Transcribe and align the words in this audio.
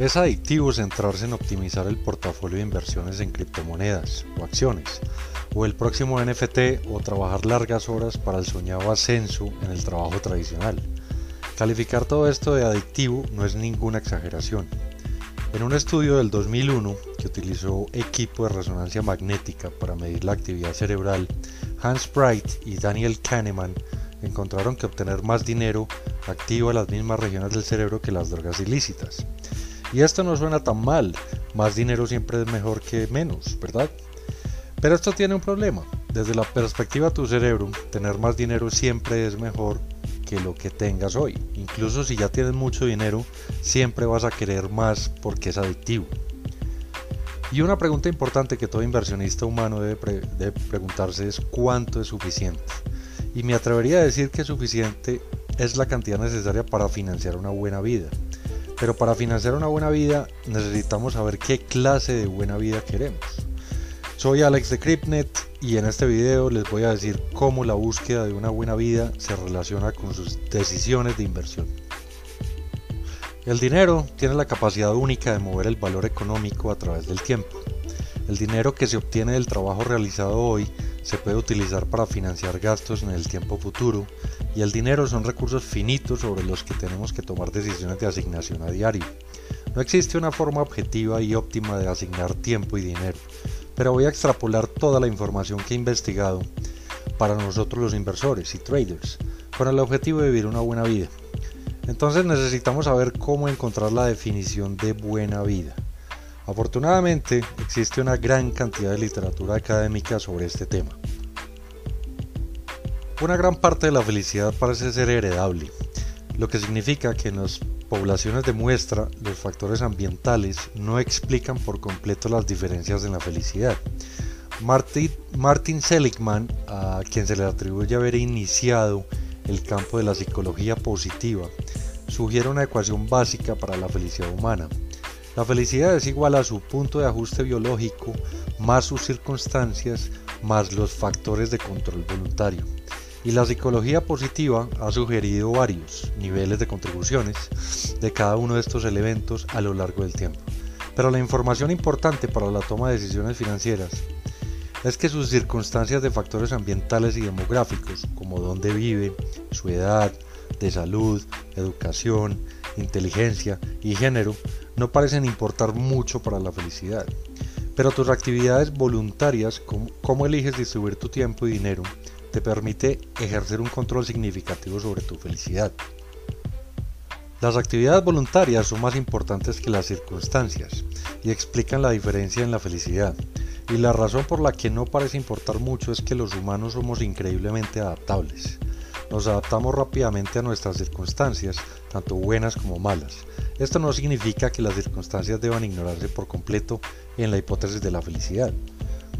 Es 0.00 0.16
adictivo 0.16 0.72
centrarse 0.72 1.26
en 1.26 1.34
optimizar 1.34 1.86
el 1.86 1.98
portafolio 1.98 2.56
de 2.56 2.62
inversiones 2.62 3.20
en 3.20 3.32
criptomonedas 3.32 4.24
o 4.40 4.44
acciones, 4.44 4.98
o 5.54 5.66
el 5.66 5.74
próximo 5.74 6.18
NFT 6.24 6.88
o 6.88 7.00
trabajar 7.00 7.44
largas 7.44 7.90
horas 7.90 8.16
para 8.16 8.38
el 8.38 8.46
soñado 8.46 8.90
ascenso 8.90 9.52
en 9.60 9.70
el 9.70 9.84
trabajo 9.84 10.18
tradicional. 10.22 10.80
Calificar 11.58 12.06
todo 12.06 12.30
esto 12.30 12.54
de 12.54 12.64
adictivo 12.64 13.26
no 13.32 13.44
es 13.44 13.56
ninguna 13.56 13.98
exageración. 13.98 14.66
En 15.52 15.62
un 15.62 15.74
estudio 15.74 16.16
del 16.16 16.30
2001 16.30 16.96
que 17.18 17.26
utilizó 17.26 17.84
equipo 17.92 18.44
de 18.44 18.54
resonancia 18.54 19.02
magnética 19.02 19.68
para 19.68 19.96
medir 19.96 20.24
la 20.24 20.32
actividad 20.32 20.72
cerebral, 20.72 21.28
Hans 21.82 22.10
Bright 22.10 22.46
y 22.64 22.76
Daniel 22.76 23.20
Kahneman 23.20 23.74
encontraron 24.22 24.76
que 24.76 24.86
obtener 24.86 25.22
más 25.22 25.44
dinero 25.44 25.88
activa 26.26 26.72
las 26.72 26.88
mismas 26.88 27.20
regiones 27.20 27.52
del 27.52 27.64
cerebro 27.64 28.00
que 28.00 28.12
las 28.12 28.30
drogas 28.30 28.60
ilícitas. 28.60 29.26
Y 29.92 30.02
esto 30.02 30.22
no 30.22 30.36
suena 30.36 30.62
tan 30.62 30.80
mal, 30.80 31.14
más 31.54 31.74
dinero 31.74 32.06
siempre 32.06 32.42
es 32.42 32.46
mejor 32.52 32.80
que 32.80 33.06
menos, 33.08 33.58
¿verdad? 33.60 33.90
Pero 34.80 34.94
esto 34.94 35.12
tiene 35.12 35.34
un 35.34 35.40
problema. 35.40 35.82
Desde 36.12 36.34
la 36.34 36.44
perspectiva 36.44 37.08
de 37.08 37.14
tu 37.14 37.26
cerebro, 37.26 37.70
tener 37.90 38.18
más 38.18 38.36
dinero 38.36 38.70
siempre 38.70 39.26
es 39.26 39.38
mejor 39.38 39.80
que 40.24 40.40
lo 40.40 40.54
que 40.54 40.70
tengas 40.70 41.16
hoy. 41.16 41.36
Incluso 41.54 42.04
si 42.04 42.16
ya 42.16 42.28
tienes 42.28 42.54
mucho 42.54 42.86
dinero, 42.86 43.24
siempre 43.60 44.06
vas 44.06 44.24
a 44.24 44.30
querer 44.30 44.68
más 44.70 45.08
porque 45.08 45.50
es 45.50 45.58
adictivo. 45.58 46.06
Y 47.52 47.62
una 47.62 47.76
pregunta 47.76 48.08
importante 48.08 48.56
que 48.56 48.68
todo 48.68 48.82
inversionista 48.82 49.44
humano 49.44 49.80
debe, 49.80 50.52
preguntarse 50.52 51.26
es 51.26 51.40
cuánto 51.40 52.00
es 52.00 52.06
suficiente. 52.06 52.62
Y 53.34 53.42
me 53.42 53.54
atrevería 53.54 53.98
a 53.98 54.04
decir 54.04 54.30
que 54.30 54.44
suficiente 54.44 55.20
es 55.58 55.76
la 55.76 55.86
cantidad 55.86 56.18
necesaria 56.18 56.64
para 56.64 56.88
financiar 56.88 57.36
una 57.36 57.50
buena 57.50 57.80
vida. 57.80 58.08
Pero 58.80 58.96
para 58.96 59.14
financiar 59.14 59.54
una 59.54 59.66
buena 59.66 59.90
vida 59.90 60.26
necesitamos 60.46 61.12
saber 61.12 61.38
qué 61.38 61.58
clase 61.58 62.14
de 62.14 62.26
buena 62.26 62.56
vida 62.56 62.80
queremos. 62.80 63.20
Soy 64.16 64.40
Alex 64.40 64.70
de 64.70 64.78
Cryptnet 64.78 65.28
y 65.60 65.76
en 65.76 65.84
este 65.84 66.06
video 66.06 66.48
les 66.48 66.68
voy 66.70 66.84
a 66.84 66.90
decir 66.90 67.22
cómo 67.34 67.64
la 67.64 67.74
búsqueda 67.74 68.24
de 68.24 68.32
una 68.32 68.48
buena 68.48 68.74
vida 68.74 69.12
se 69.18 69.36
relaciona 69.36 69.92
con 69.92 70.14
sus 70.14 70.38
decisiones 70.48 71.18
de 71.18 71.24
inversión. 71.24 71.66
El 73.44 73.58
dinero 73.58 74.06
tiene 74.16 74.34
la 74.34 74.46
capacidad 74.46 74.94
única 74.94 75.32
de 75.32 75.40
mover 75.40 75.66
el 75.66 75.76
valor 75.76 76.06
económico 76.06 76.70
a 76.70 76.76
través 76.76 77.06
del 77.06 77.20
tiempo. 77.20 77.60
El 78.28 78.38
dinero 78.38 78.74
que 78.74 78.86
se 78.86 78.96
obtiene 78.96 79.32
del 79.32 79.46
trabajo 79.46 79.84
realizado 79.84 80.38
hoy 80.38 80.66
se 81.02 81.18
puede 81.18 81.36
utilizar 81.36 81.86
para 81.86 82.06
financiar 82.06 82.58
gastos 82.58 83.02
en 83.02 83.10
el 83.10 83.26
tiempo 83.26 83.58
futuro 83.58 84.06
y 84.54 84.62
el 84.62 84.72
dinero 84.72 85.06
son 85.06 85.24
recursos 85.24 85.64
finitos 85.64 86.20
sobre 86.20 86.44
los 86.44 86.64
que 86.64 86.74
tenemos 86.74 87.12
que 87.12 87.22
tomar 87.22 87.50
decisiones 87.52 87.98
de 87.98 88.06
asignación 88.06 88.62
a 88.62 88.70
diario. 88.70 89.04
No 89.74 89.80
existe 89.80 90.18
una 90.18 90.32
forma 90.32 90.62
objetiva 90.62 91.22
y 91.22 91.34
óptima 91.34 91.78
de 91.78 91.88
asignar 91.88 92.34
tiempo 92.34 92.76
y 92.76 92.82
dinero, 92.82 93.18
pero 93.74 93.92
voy 93.92 94.04
a 94.04 94.08
extrapolar 94.08 94.66
toda 94.66 95.00
la 95.00 95.06
información 95.06 95.60
que 95.60 95.74
he 95.74 95.76
investigado 95.76 96.42
para 97.18 97.34
nosotros 97.34 97.82
los 97.82 97.94
inversores 97.94 98.54
y 98.54 98.58
traders, 98.58 99.18
con 99.56 99.68
el 99.68 99.78
objetivo 99.78 100.20
de 100.20 100.30
vivir 100.30 100.46
una 100.46 100.60
buena 100.60 100.82
vida. 100.82 101.08
Entonces 101.86 102.24
necesitamos 102.24 102.86
saber 102.86 103.12
cómo 103.12 103.48
encontrar 103.48 103.92
la 103.92 104.06
definición 104.06 104.76
de 104.76 104.92
buena 104.92 105.42
vida. 105.42 105.74
Afortunadamente 106.50 107.44
existe 107.60 108.00
una 108.00 108.16
gran 108.16 108.50
cantidad 108.50 108.90
de 108.90 108.98
literatura 108.98 109.54
académica 109.54 110.18
sobre 110.18 110.46
este 110.46 110.66
tema. 110.66 110.90
Una 113.22 113.36
gran 113.36 113.54
parte 113.54 113.86
de 113.86 113.92
la 113.92 114.02
felicidad 114.02 114.52
parece 114.58 114.92
ser 114.92 115.10
heredable, 115.10 115.70
lo 116.38 116.48
que 116.48 116.58
significa 116.58 117.14
que 117.14 117.28
en 117.28 117.40
las 117.40 117.60
poblaciones 117.88 118.42
de 118.42 118.52
muestra 118.52 119.06
los 119.22 119.38
factores 119.38 119.80
ambientales 119.80 120.70
no 120.74 120.98
explican 120.98 121.56
por 121.56 121.78
completo 121.78 122.28
las 122.28 122.48
diferencias 122.48 123.04
en 123.04 123.12
la 123.12 123.20
felicidad. 123.20 123.76
Martin, 124.60 125.08
Martin 125.38 125.80
Seligman, 125.80 126.48
a 126.66 127.02
quien 127.08 127.28
se 127.28 127.36
le 127.36 127.44
atribuye 127.44 127.94
haber 127.94 128.16
iniciado 128.16 129.06
el 129.46 129.62
campo 129.62 129.98
de 129.98 130.04
la 130.04 130.16
psicología 130.16 130.74
positiva, 130.74 131.46
sugiere 132.08 132.48
una 132.48 132.64
ecuación 132.64 133.08
básica 133.08 133.54
para 133.54 133.76
la 133.76 133.88
felicidad 133.88 134.32
humana. 134.32 134.68
La 135.36 135.44
felicidad 135.44 135.94
es 135.94 136.06
igual 136.06 136.34
a 136.34 136.44
su 136.44 136.60
punto 136.60 136.98
de 136.98 137.06
ajuste 137.06 137.44
biológico 137.44 138.12
más 138.58 138.84
sus 138.84 139.02
circunstancias 139.02 140.10
más 140.42 140.72
los 140.72 140.90
factores 140.90 141.50
de 141.50 141.58
control 141.58 142.04
voluntario. 142.08 142.64
Y 143.22 143.32
la 143.32 143.44
psicología 143.44 144.04
positiva 144.04 144.68
ha 144.80 144.90
sugerido 144.90 145.52
varios 145.52 146.10
niveles 146.18 146.58
de 146.58 146.66
contribuciones 146.66 147.36
de 148.00 148.12
cada 148.12 148.36
uno 148.36 148.54
de 148.54 148.60
estos 148.60 148.84
elementos 148.84 149.46
a 149.50 149.60
lo 149.60 149.74
largo 149.74 150.02
del 150.02 150.14
tiempo. 150.14 150.40
Pero 150.96 151.10
la 151.10 151.18
información 151.18 151.70
importante 151.70 152.28
para 152.28 152.50
la 152.50 152.60
toma 152.60 152.88
de 152.88 152.98
decisiones 152.98 153.36
financieras 153.36 153.90
es 154.82 154.96
que 154.96 155.10
sus 155.10 155.28
circunstancias 155.28 156.02
de 156.02 156.10
factores 156.10 156.52
ambientales 156.52 157.16
y 157.16 157.20
demográficos, 157.20 158.06
como 158.14 158.40
dónde 158.40 158.72
vive, 158.72 159.14
su 159.50 159.68
edad, 159.68 160.12
de 160.58 160.70
salud, 160.70 161.22
educación, 161.56 162.40
inteligencia 162.76 163.58
y 163.82 163.94
género, 163.94 164.34
no 164.76 164.92
parecen 164.92 165.24
importar 165.24 165.74
mucho 165.74 166.22
para 166.22 166.38
la 166.38 166.52
felicidad. 166.52 167.06
Pero 167.76 167.90
tus 167.90 168.08
actividades 168.08 168.72
voluntarias, 168.72 169.60
como, 169.60 169.88
cómo 170.02 170.26
eliges 170.26 170.56
distribuir 170.56 170.96
tu 170.96 171.08
tiempo 171.08 171.46
y 171.46 171.52
dinero, 171.52 171.82
te 172.30 172.40
permite 172.40 172.98
ejercer 173.20 173.60
un 173.60 173.68
control 173.68 174.06
significativo 174.06 174.78
sobre 174.80 175.02
tu 175.02 175.16
felicidad. 175.16 175.72
Las 177.40 177.56
actividades 177.56 178.04
voluntarias 178.04 178.66
son 178.66 178.82
más 178.82 178.96
importantes 178.96 179.60
que 179.60 179.70
las 179.70 179.86
circunstancias 179.86 180.84
y 181.24 181.30
explican 181.30 181.80
la 181.80 181.90
diferencia 181.90 182.42
en 182.42 182.50
la 182.50 182.58
felicidad. 182.58 183.14
Y 183.70 183.78
la 183.78 183.92
razón 183.92 184.24
por 184.24 184.40
la 184.40 184.52
que 184.52 184.68
no 184.68 184.84
parece 184.84 185.16
importar 185.16 185.58
mucho 185.58 185.90
es 185.90 186.02
que 186.02 186.14
los 186.14 186.34
humanos 186.34 186.74
somos 186.74 187.00
increíblemente 187.00 187.80
adaptables. 187.80 188.58
Nos 189.10 189.26
adaptamos 189.26 189.74
rápidamente 189.74 190.38
a 190.38 190.42
nuestras 190.42 190.76
circunstancias, 190.76 191.56
tanto 191.90 192.14
buenas 192.14 192.54
como 192.54 192.78
malas. 192.78 193.26
Esto 193.58 193.78
no 193.78 193.92
significa 193.92 194.50
que 194.50 194.62
las 194.62 194.74
circunstancias 194.74 195.40
deban 195.40 195.64
ignorarse 195.64 196.08
por 196.08 196.28
completo 196.28 196.80
en 197.16 197.30
la 197.30 197.38
hipótesis 197.38 197.80
de 197.80 197.90
la 197.90 198.00
felicidad. 198.00 198.52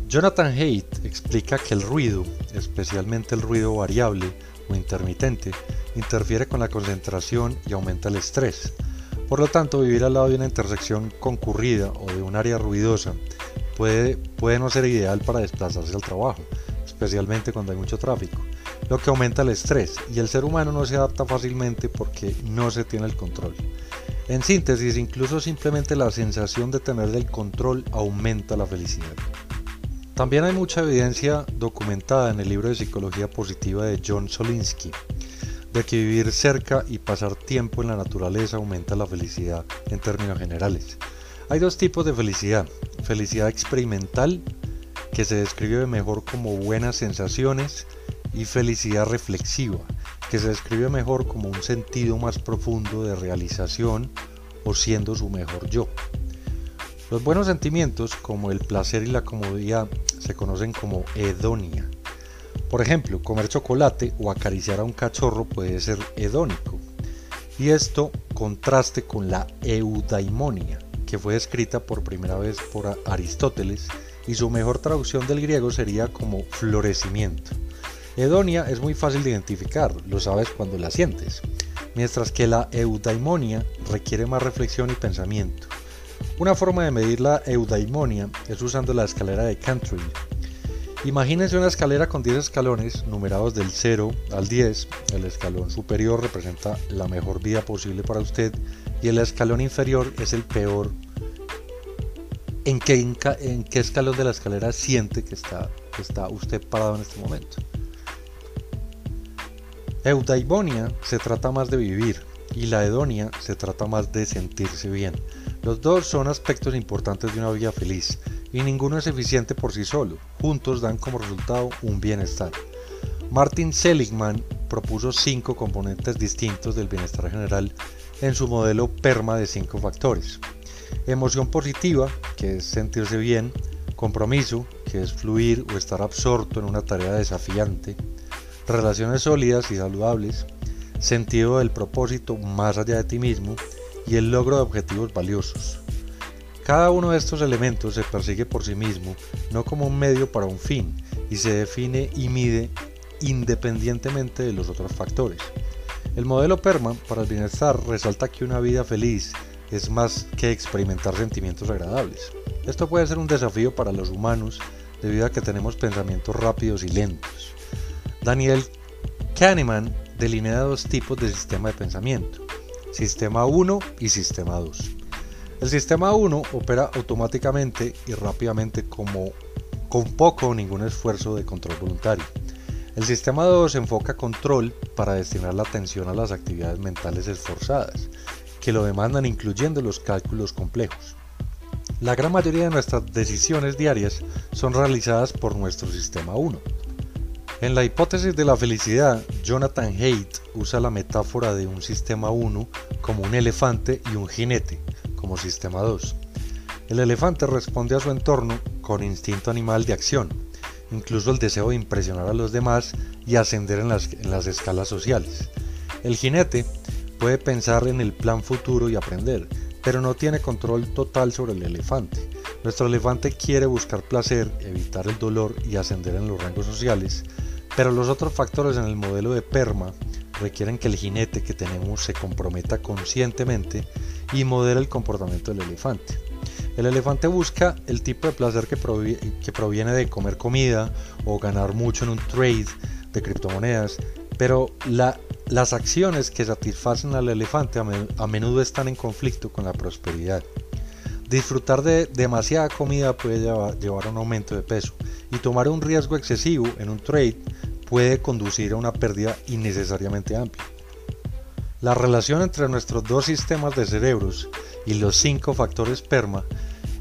Jonathan 0.08 0.46
Haidt 0.46 1.04
explica 1.04 1.58
que 1.58 1.74
el 1.74 1.82
ruido, 1.82 2.24
especialmente 2.54 3.34
el 3.34 3.42
ruido 3.42 3.74
variable 3.74 4.32
o 4.68 4.74
intermitente, 4.74 5.50
interfiere 5.94 6.46
con 6.46 6.60
la 6.60 6.68
concentración 6.68 7.58
y 7.66 7.72
aumenta 7.72 8.08
el 8.08 8.16
estrés. 8.16 8.72
Por 9.28 9.40
lo 9.40 9.48
tanto, 9.48 9.80
vivir 9.80 10.04
al 10.04 10.14
lado 10.14 10.28
de 10.28 10.36
una 10.36 10.46
intersección 10.46 11.12
concurrida 11.20 11.92
o 11.92 12.06
de 12.06 12.22
un 12.22 12.34
área 12.34 12.58
ruidosa 12.58 13.14
puede, 13.76 14.16
puede 14.16 14.58
no 14.58 14.70
ser 14.70 14.84
ideal 14.84 15.20
para 15.20 15.40
desplazarse 15.40 15.94
al 15.94 16.02
trabajo, 16.02 16.42
especialmente 16.84 17.52
cuando 17.52 17.72
hay 17.72 17.78
mucho 17.78 17.98
tráfico, 17.98 18.40
lo 18.90 18.98
que 18.98 19.08
aumenta 19.08 19.42
el 19.42 19.50
estrés 19.50 19.94
y 20.12 20.18
el 20.18 20.28
ser 20.28 20.44
humano 20.44 20.72
no 20.72 20.84
se 20.84 20.96
adapta 20.96 21.24
fácilmente 21.24 21.88
porque 21.88 22.34
no 22.44 22.72
se 22.72 22.84
tiene 22.84 23.06
el 23.06 23.16
control. 23.16 23.54
En 24.28 24.42
síntesis, 24.42 24.96
incluso 24.96 25.40
simplemente 25.40 25.94
la 25.94 26.10
sensación 26.10 26.72
de 26.72 26.80
tener 26.80 27.08
el 27.14 27.30
control 27.30 27.84
aumenta 27.92 28.56
la 28.56 28.66
felicidad. 28.66 29.14
También 30.14 30.42
hay 30.42 30.52
mucha 30.52 30.82
evidencia 30.82 31.46
documentada 31.54 32.30
en 32.30 32.40
el 32.40 32.48
libro 32.48 32.68
de 32.68 32.74
Psicología 32.74 33.30
Positiva 33.30 33.86
de 33.86 34.02
John 34.04 34.28
Solinsky, 34.28 34.90
de 35.72 35.84
que 35.84 35.96
vivir 35.96 36.32
cerca 36.32 36.84
y 36.88 36.98
pasar 36.98 37.36
tiempo 37.36 37.82
en 37.82 37.88
la 37.88 37.96
naturaleza 37.96 38.56
aumenta 38.56 38.96
la 38.96 39.06
felicidad 39.06 39.64
en 39.86 40.00
términos 40.00 40.38
generales. 40.38 40.98
Hay 41.48 41.60
dos 41.60 41.78
tipos 41.78 42.04
de 42.04 42.12
felicidad, 42.12 42.68
felicidad 43.04 43.48
experimental, 43.48 44.42
que 45.12 45.24
se 45.24 45.36
describe 45.36 45.86
mejor 45.86 46.24
como 46.24 46.56
buenas 46.56 46.96
sensaciones, 46.96 47.86
y 48.32 48.44
felicidad 48.44 49.06
reflexiva, 49.06 49.78
que 50.30 50.38
se 50.38 50.48
describe 50.48 50.88
mejor 50.88 51.26
como 51.26 51.48
un 51.48 51.62
sentido 51.62 52.16
más 52.18 52.38
profundo 52.38 53.04
de 53.04 53.16
realización 53.16 54.10
o 54.64 54.74
siendo 54.74 55.14
su 55.14 55.28
mejor 55.28 55.68
yo. 55.68 55.88
Los 57.10 57.24
buenos 57.24 57.46
sentimientos, 57.46 58.14
como 58.14 58.52
el 58.52 58.60
placer 58.60 59.02
y 59.02 59.06
la 59.06 59.24
comodidad, 59.24 59.88
se 60.20 60.34
conocen 60.34 60.72
como 60.72 61.04
hedonia. 61.16 61.88
Por 62.70 62.82
ejemplo, 62.82 63.20
comer 63.20 63.48
chocolate 63.48 64.14
o 64.18 64.30
acariciar 64.30 64.78
a 64.78 64.84
un 64.84 64.92
cachorro 64.92 65.44
puede 65.44 65.80
ser 65.80 65.98
hedónico. 66.14 66.78
Y 67.58 67.70
esto 67.70 68.12
contraste 68.32 69.02
con 69.02 69.28
la 69.28 69.48
eudaimonia, 69.62 70.78
que 71.04 71.18
fue 71.18 71.34
escrita 71.34 71.80
por 71.80 72.04
primera 72.04 72.36
vez 72.36 72.58
por 72.72 72.96
Aristóteles 73.04 73.88
y 74.28 74.36
su 74.36 74.48
mejor 74.48 74.78
traducción 74.78 75.26
del 75.26 75.40
griego 75.40 75.72
sería 75.72 76.06
como 76.08 76.44
florecimiento. 76.44 77.50
Hedonia 78.16 78.68
es 78.68 78.80
muy 78.80 78.94
fácil 78.94 79.22
de 79.22 79.30
identificar, 79.30 79.94
lo 80.06 80.20
sabes 80.20 80.48
cuando 80.50 80.78
la 80.78 80.90
sientes, 80.90 81.42
mientras 81.94 82.32
que 82.32 82.46
la 82.46 82.68
eudaimonia 82.72 83.64
requiere 83.90 84.26
más 84.26 84.42
reflexión 84.42 84.90
y 84.90 84.94
pensamiento. 84.94 85.68
Una 86.38 86.54
forma 86.54 86.84
de 86.84 86.90
medir 86.90 87.20
la 87.20 87.42
eudaimonia 87.46 88.28
es 88.48 88.60
usando 88.62 88.92
la 88.94 89.04
escalera 89.04 89.44
de 89.44 89.58
Cantrell 89.58 90.00
Imagínense 91.02 91.56
una 91.56 91.68
escalera 91.68 92.10
con 92.10 92.22
10 92.22 92.36
escalones 92.36 93.06
numerados 93.06 93.54
del 93.54 93.70
0 93.70 94.10
al 94.32 94.48
10. 94.48 94.88
El 95.14 95.24
escalón 95.24 95.70
superior 95.70 96.20
representa 96.20 96.76
la 96.90 97.08
mejor 97.08 97.42
vida 97.42 97.62
posible 97.62 98.02
para 98.02 98.20
usted 98.20 98.52
y 99.00 99.08
el 99.08 99.16
escalón 99.16 99.62
inferior 99.62 100.12
es 100.18 100.34
el 100.34 100.42
peor. 100.42 100.92
¿En 102.66 102.80
qué, 102.80 103.80
escalón 103.80 104.14
de 104.14 104.24
la 104.24 104.30
escalera 104.32 104.72
siente 104.72 105.24
que 105.24 105.36
que 105.36 106.02
está 106.02 106.28
usted 106.28 106.60
parado 106.68 106.96
en 106.96 107.00
este 107.00 107.18
momento? 107.18 107.56
Eudaibonia 110.02 110.90
se 111.02 111.18
trata 111.18 111.50
más 111.50 111.68
de 111.68 111.76
vivir 111.76 112.24
y 112.54 112.66
la 112.66 112.84
hedonia 112.84 113.30
se 113.38 113.54
trata 113.54 113.86
más 113.86 114.12
de 114.12 114.24
sentirse 114.24 114.88
bien. 114.88 115.14
Los 115.62 115.82
dos 115.82 116.06
son 116.06 116.26
aspectos 116.26 116.74
importantes 116.74 117.34
de 117.34 117.40
una 117.40 117.50
vida 117.50 117.70
feliz 117.70 118.18
y 118.50 118.62
ninguno 118.62 118.96
es 118.96 119.06
eficiente 119.06 119.54
por 119.54 119.72
sí 119.72 119.84
solo. 119.84 120.16
Juntos 120.40 120.80
dan 120.80 120.96
como 120.96 121.18
resultado 121.18 121.68
un 121.82 122.00
bienestar. 122.00 122.50
Martin 123.30 123.74
Seligman 123.74 124.42
propuso 124.70 125.12
cinco 125.12 125.54
componentes 125.54 126.18
distintos 126.18 126.74
del 126.74 126.88
bienestar 126.88 127.30
general 127.30 127.72
en 128.22 128.34
su 128.34 128.48
modelo 128.48 128.88
PERMA 128.88 129.36
de 129.36 129.46
cinco 129.46 129.78
factores. 129.78 130.40
Emoción 131.06 131.48
positiva, 131.48 132.08
que 132.36 132.56
es 132.56 132.64
sentirse 132.64 133.18
bien, 133.18 133.52
compromiso, 133.96 134.66
que 134.90 135.02
es 135.02 135.12
fluir 135.12 135.66
o 135.72 135.76
estar 135.76 136.00
absorto 136.00 136.58
en 136.58 136.66
una 136.66 136.82
tarea 136.82 137.12
desafiante, 137.12 137.96
relaciones 138.66 139.22
sólidas 139.22 139.70
y 139.70 139.76
saludables, 139.76 140.46
sentido 140.98 141.58
del 141.58 141.70
propósito 141.70 142.36
más 142.36 142.78
allá 142.78 142.96
de 142.96 143.04
ti 143.04 143.18
mismo 143.18 143.56
y 144.06 144.16
el 144.16 144.30
logro 144.30 144.56
de 144.56 144.62
objetivos 144.62 145.12
valiosos. 145.12 145.80
Cada 146.64 146.90
uno 146.90 147.10
de 147.10 147.18
estos 147.18 147.40
elementos 147.40 147.94
se 147.94 148.02
persigue 148.02 148.46
por 148.46 148.64
sí 148.64 148.74
mismo, 148.74 149.16
no 149.50 149.64
como 149.64 149.86
un 149.86 149.98
medio 149.98 150.30
para 150.30 150.46
un 150.46 150.58
fin, 150.58 150.94
y 151.30 151.36
se 151.36 151.52
define 151.52 152.10
y 152.14 152.28
mide 152.28 152.70
independientemente 153.20 154.42
de 154.42 154.52
los 154.52 154.68
otros 154.68 154.92
factores. 154.92 155.38
El 156.16 156.26
modelo 156.26 156.60
PERMA 156.60 156.94
para 157.08 157.22
el 157.22 157.28
bienestar 157.28 157.78
resalta 157.86 158.28
que 158.28 158.44
una 158.44 158.60
vida 158.60 158.84
feliz 158.84 159.32
es 159.70 159.90
más 159.90 160.26
que 160.36 160.50
experimentar 160.50 161.16
sentimientos 161.16 161.70
agradables. 161.70 162.32
Esto 162.66 162.88
puede 162.88 163.06
ser 163.06 163.18
un 163.18 163.26
desafío 163.26 163.74
para 163.74 163.92
los 163.92 164.10
humanos 164.10 164.60
debido 165.00 165.26
a 165.26 165.30
que 165.30 165.40
tenemos 165.40 165.76
pensamientos 165.76 166.34
rápidos 166.36 166.82
y 166.82 166.88
lentos. 166.88 167.54
Daniel 168.22 168.62
Kahneman 169.38 169.94
delinea 170.18 170.60
dos 170.60 170.84
tipos 170.84 171.16
de 171.16 171.30
sistema 171.30 171.70
de 171.70 171.78
pensamiento, 171.78 172.46
sistema 172.92 173.46
1 173.46 173.78
y 173.98 174.10
sistema 174.10 174.56
2. 174.56 174.78
El 175.62 175.68
sistema 175.70 176.12
1 176.12 176.42
opera 176.52 176.90
automáticamente 176.94 177.94
y 178.06 178.12
rápidamente 178.12 178.84
como 178.84 179.32
con 179.88 180.04
poco 180.12 180.48
o 180.48 180.54
ningún 180.54 180.86
esfuerzo 180.86 181.34
de 181.34 181.46
control 181.46 181.78
voluntario. 181.80 182.24
El 182.94 183.04
sistema 183.04 183.44
2 183.44 183.76
enfoca 183.76 184.16
control 184.16 184.72
para 184.94 185.14
destinar 185.14 185.54
la 185.54 185.62
atención 185.62 186.08
a 186.10 186.14
las 186.14 186.30
actividades 186.30 186.78
mentales 186.78 187.26
esforzadas, 187.26 188.10
que 188.60 188.72
lo 188.72 188.84
demandan 188.84 189.24
incluyendo 189.24 189.80
los 189.80 189.98
cálculos 189.98 190.52
complejos. 190.52 191.16
La 192.00 192.14
gran 192.14 192.32
mayoría 192.32 192.64
de 192.64 192.70
nuestras 192.70 193.10
decisiones 193.12 193.78
diarias 193.78 194.22
son 194.52 194.74
realizadas 194.74 195.32
por 195.32 195.56
nuestro 195.56 195.90
sistema 195.90 196.34
1. 196.34 196.60
En 197.62 197.74
la 197.74 197.84
hipótesis 197.84 198.34
de 198.34 198.46
la 198.46 198.56
felicidad, 198.56 199.22
Jonathan 199.44 199.94
Haidt 199.94 200.38
usa 200.54 200.80
la 200.80 200.88
metáfora 200.88 201.54
de 201.54 201.66
un 201.66 201.82
sistema 201.82 202.30
1 202.30 202.66
como 203.02 203.22
un 203.22 203.34
elefante 203.34 204.00
y 204.10 204.16
un 204.16 204.28
jinete, 204.28 204.80
como 205.14 205.36
sistema 205.36 205.82
2. 205.82 206.16
El 206.88 207.00
elefante 207.00 207.46
responde 207.46 207.94
a 207.94 208.00
su 208.00 208.10
entorno 208.10 208.58
con 208.80 209.02
instinto 209.02 209.50
animal 209.50 209.84
de 209.84 209.92
acción, 209.92 210.30
incluso 210.90 211.30
el 211.32 211.38
deseo 211.38 211.68
de 211.68 211.74
impresionar 211.74 212.28
a 212.28 212.32
los 212.32 212.50
demás 212.50 212.94
y 213.26 213.36
ascender 213.36 213.80
en 213.80 213.90
las, 213.90 214.10
en 214.14 214.30
las 214.30 214.46
escalas 214.46 214.88
sociales. 214.88 215.50
El 216.02 216.16
jinete 216.16 216.64
puede 217.18 217.36
pensar 217.36 217.86
en 217.88 218.00
el 218.00 218.14
plan 218.14 218.42
futuro 218.42 218.88
y 218.88 218.96
aprender, 218.96 219.46
pero 219.84 220.00
no 220.00 220.14
tiene 220.14 220.40
control 220.40 220.94
total 220.94 221.30
sobre 221.34 221.52
el 221.52 221.62
elefante. 221.62 222.26
Nuestro 222.64 222.86
elefante 222.86 223.32
quiere 223.32 223.66
buscar 223.66 224.02
placer, 224.02 224.50
evitar 224.60 225.06
el 225.08 225.18
dolor 225.18 225.54
y 225.66 225.76
ascender 225.76 226.14
en 226.14 226.26
los 226.26 226.42
rangos 226.42 226.64
sociales, 226.64 227.24
pero 227.76 227.90
los 227.90 228.08
otros 228.08 228.32
factores 228.32 228.76
en 228.76 228.84
el 228.84 228.96
modelo 228.96 229.32
de 229.32 229.42
PERMA 229.42 229.92
requieren 230.40 230.78
que 230.78 230.88
el 230.88 230.96
jinete 230.96 231.42
que 231.42 231.54
tenemos 231.54 232.04
se 232.04 232.12
comprometa 232.12 232.78
conscientemente 232.78 233.86
y 234.32 234.44
modere 234.44 234.80
el 234.80 234.88
comportamiento 234.88 235.52
del 235.52 235.62
elefante. 235.62 236.18
El 236.76 236.86
elefante 236.86 237.26
busca 237.26 237.76
el 237.86 238.02
tipo 238.02 238.26
de 238.26 238.32
placer 238.32 238.66
que, 238.66 238.76
proviene 238.76 239.92
de 239.92 240.08
comer 240.08 240.38
comida 240.38 240.92
o 241.24 241.38
ganar 241.38 241.74
mucho 241.74 242.04
en 242.04 242.10
un 242.10 242.18
trade 242.18 242.66
de 243.12 243.22
criptomonedas, 243.22 243.98
pero 244.38 244.70
las 244.86 245.72
acciones 245.72 246.30
que 246.30 246.44
satisfacen 246.44 247.14
al 247.14 247.28
elefante 247.28 247.78
a 247.80 248.26
menudo 248.26 248.62
están 248.62 248.88
en 248.88 248.94
conflicto 248.94 249.52
con 249.52 249.64
la 249.64 249.72
prosperidad. 249.72 250.42
Disfrutar 251.28 251.82
de 251.82 252.06
demasiada 252.06 252.68
comida 252.68 253.16
puede 253.16 253.38
llevar 253.38 254.06
a 254.06 254.10
un 254.10 254.16
aumento 254.16 254.56
de 254.56 254.62
peso 254.62 254.94
y 255.30 255.38
tomar 255.38 255.68
un 255.68 255.80
riesgo 255.80 256.16
excesivo 256.16 256.66
en 256.78 256.90
un 256.90 256.98
trade 256.98 257.36
puede 257.88 258.20
conducir 258.20 258.72
a 258.72 258.76
una 258.76 258.92
pérdida 258.92 259.36
innecesariamente 259.48 260.36
amplia. 260.36 260.64
La 261.80 261.94
relación 261.94 262.42
entre 262.42 262.68
nuestros 262.68 263.04
dos 263.04 263.24
sistemas 263.24 263.74
de 263.74 263.86
cerebros 263.86 264.48
y 264.86 264.94
los 264.94 265.16
cinco 265.16 265.54
factores 265.54 266.02
PERMA, 266.02 266.44